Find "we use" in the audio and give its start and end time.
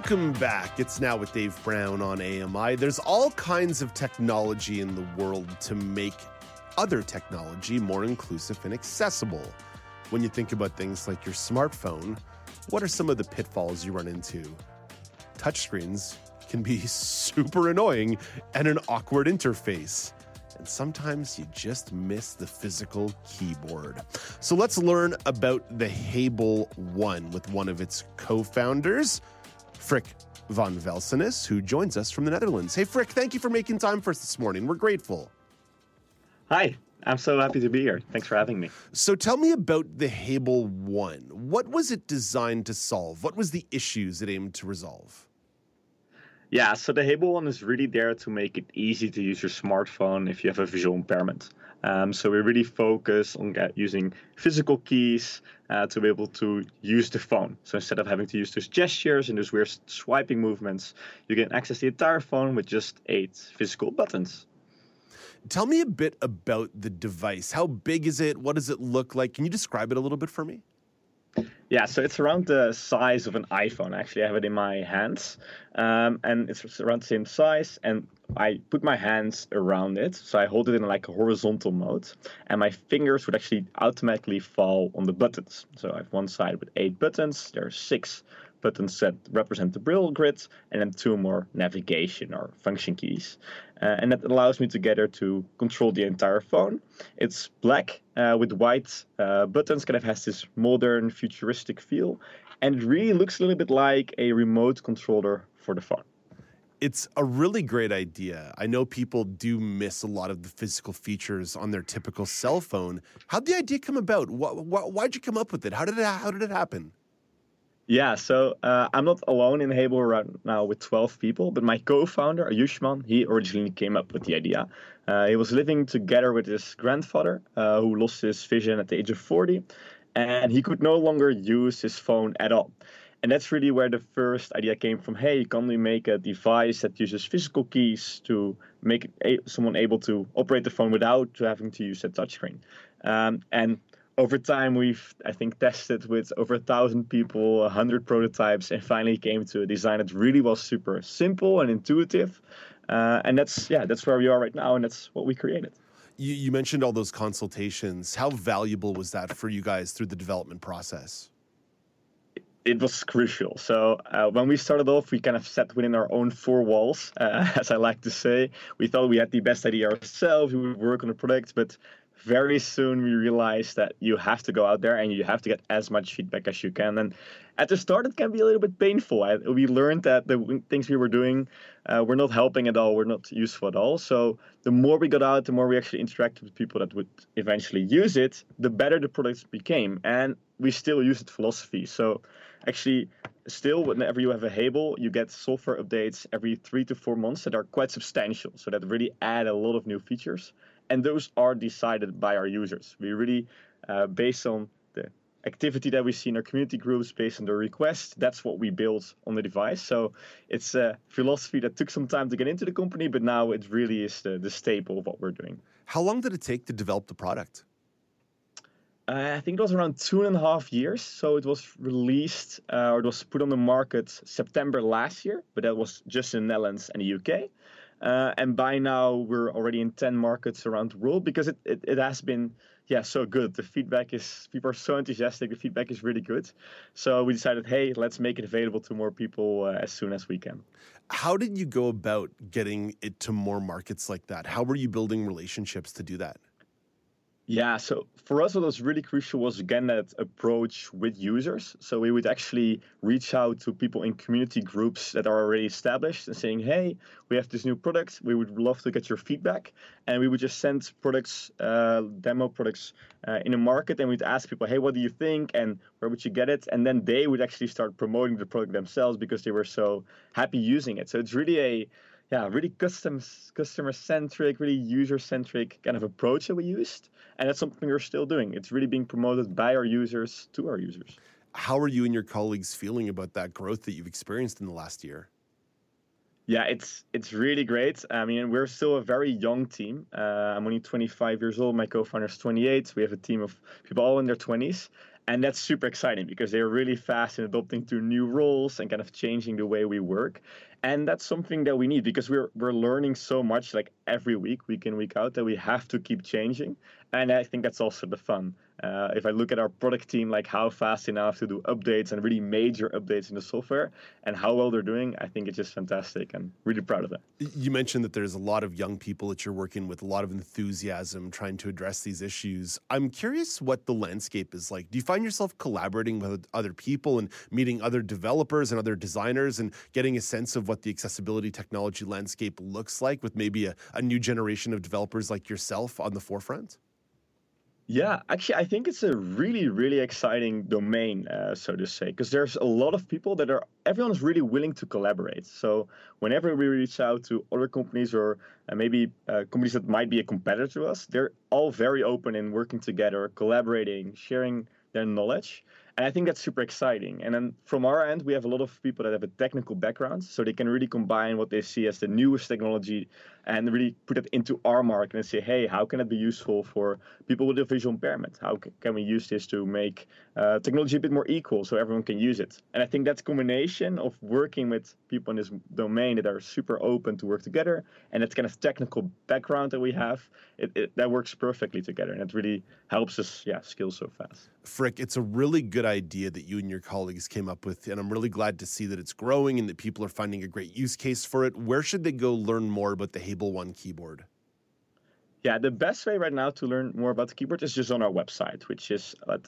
368.94-369.28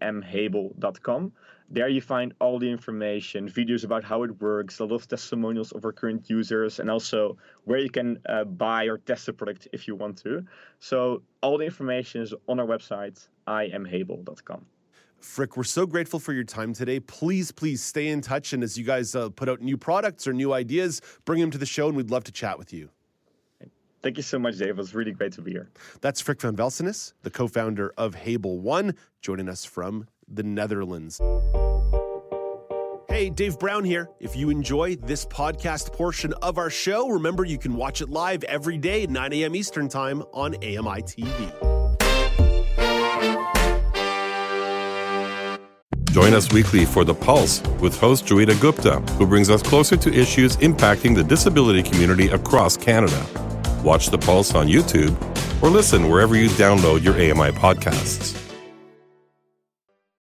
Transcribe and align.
imhable.com. 0.00 1.32
There 1.68 1.88
you 1.88 2.00
find 2.00 2.32
all 2.40 2.60
the 2.60 2.70
information, 2.70 3.48
videos 3.50 3.84
about 3.84 4.04
how 4.04 4.22
it 4.22 4.40
works, 4.40 4.78
a 4.78 4.84
lot 4.84 4.94
of 4.94 5.08
testimonials 5.08 5.72
of 5.72 5.84
our 5.84 5.92
current 5.92 6.30
users, 6.30 6.78
and 6.78 6.88
also 6.88 7.36
where 7.64 7.78
you 7.80 7.90
can 7.90 8.18
uh, 8.28 8.44
buy 8.44 8.84
or 8.84 8.98
test 8.98 9.26
the 9.26 9.32
product 9.32 9.66
if 9.72 9.88
you 9.88 9.96
want 9.96 10.16
to. 10.18 10.44
So 10.78 11.22
all 11.42 11.58
the 11.58 11.64
information 11.64 12.22
is 12.22 12.32
on 12.48 12.60
our 12.60 12.66
website, 12.66 13.26
imhable.com. 13.48 14.64
Freek, 15.18 15.56
we're 15.56 15.64
so 15.64 15.86
grateful 15.86 16.20
for 16.20 16.32
your 16.32 16.44
time 16.44 16.72
today. 16.72 17.00
Please, 17.00 17.50
please 17.50 17.82
stay 17.82 18.08
in 18.08 18.20
touch. 18.20 18.52
And 18.52 18.62
as 18.62 18.78
you 18.78 18.84
guys 18.84 19.14
uh, 19.14 19.30
put 19.30 19.48
out 19.48 19.60
new 19.60 19.76
products 19.76 20.26
or 20.26 20.32
new 20.32 20.52
ideas, 20.52 21.02
bring 21.24 21.40
them 21.40 21.50
to 21.50 21.58
the 21.58 21.66
show, 21.66 21.88
and 21.88 21.96
we'd 21.96 22.10
love 22.10 22.24
to 22.24 22.32
chat 22.32 22.58
with 22.58 22.72
you. 22.72 22.90
Thank 24.04 24.18
you 24.18 24.22
so 24.22 24.38
much, 24.38 24.58
Dave. 24.58 24.68
It 24.68 24.76
was 24.76 24.94
really 24.94 25.12
great 25.12 25.32
to 25.32 25.40
be 25.40 25.52
here. 25.52 25.70
That's 26.02 26.20
Freek 26.20 26.42
van 26.42 26.56
Welsenis, 26.56 27.14
the 27.22 27.30
co 27.30 27.48
founder 27.48 27.94
of 27.96 28.14
Hable 28.14 28.60
One, 28.60 28.96
joining 29.22 29.48
us 29.48 29.64
from 29.64 30.08
the 30.28 30.42
Netherlands. 30.42 31.22
Hey, 33.08 33.30
Dave 33.30 33.58
Brown 33.58 33.82
here. 33.82 34.10
If 34.20 34.36
you 34.36 34.50
enjoy 34.50 34.96
this 34.96 35.24
podcast 35.24 35.94
portion 35.94 36.34
of 36.42 36.58
our 36.58 36.68
show, 36.68 37.08
remember 37.08 37.46
you 37.46 37.56
can 37.56 37.76
watch 37.76 38.02
it 38.02 38.10
live 38.10 38.44
every 38.44 38.76
day 38.76 39.04
at 39.04 39.10
9 39.10 39.32
a.m. 39.32 39.56
Eastern 39.56 39.88
Time 39.88 40.22
on 40.34 40.54
AMI 40.56 41.00
TV. 41.00 41.70
Join 46.10 46.34
us 46.34 46.52
weekly 46.52 46.84
for 46.84 47.04
The 47.04 47.14
Pulse 47.14 47.62
with 47.80 47.98
host 47.98 48.26
Joeita 48.26 48.60
Gupta, 48.60 49.00
who 49.16 49.26
brings 49.26 49.48
us 49.48 49.62
closer 49.62 49.96
to 49.96 50.12
issues 50.12 50.58
impacting 50.58 51.14
the 51.14 51.24
disability 51.24 51.82
community 51.82 52.28
across 52.28 52.76
Canada. 52.76 53.26
Watch 53.84 54.08
The 54.08 54.18
Pulse 54.18 54.54
on 54.54 54.66
YouTube 54.66 55.14
or 55.62 55.68
listen 55.68 56.08
wherever 56.08 56.34
you 56.34 56.48
download 56.50 57.04
your 57.04 57.14
AMI 57.14 57.52
podcasts. 57.52 58.43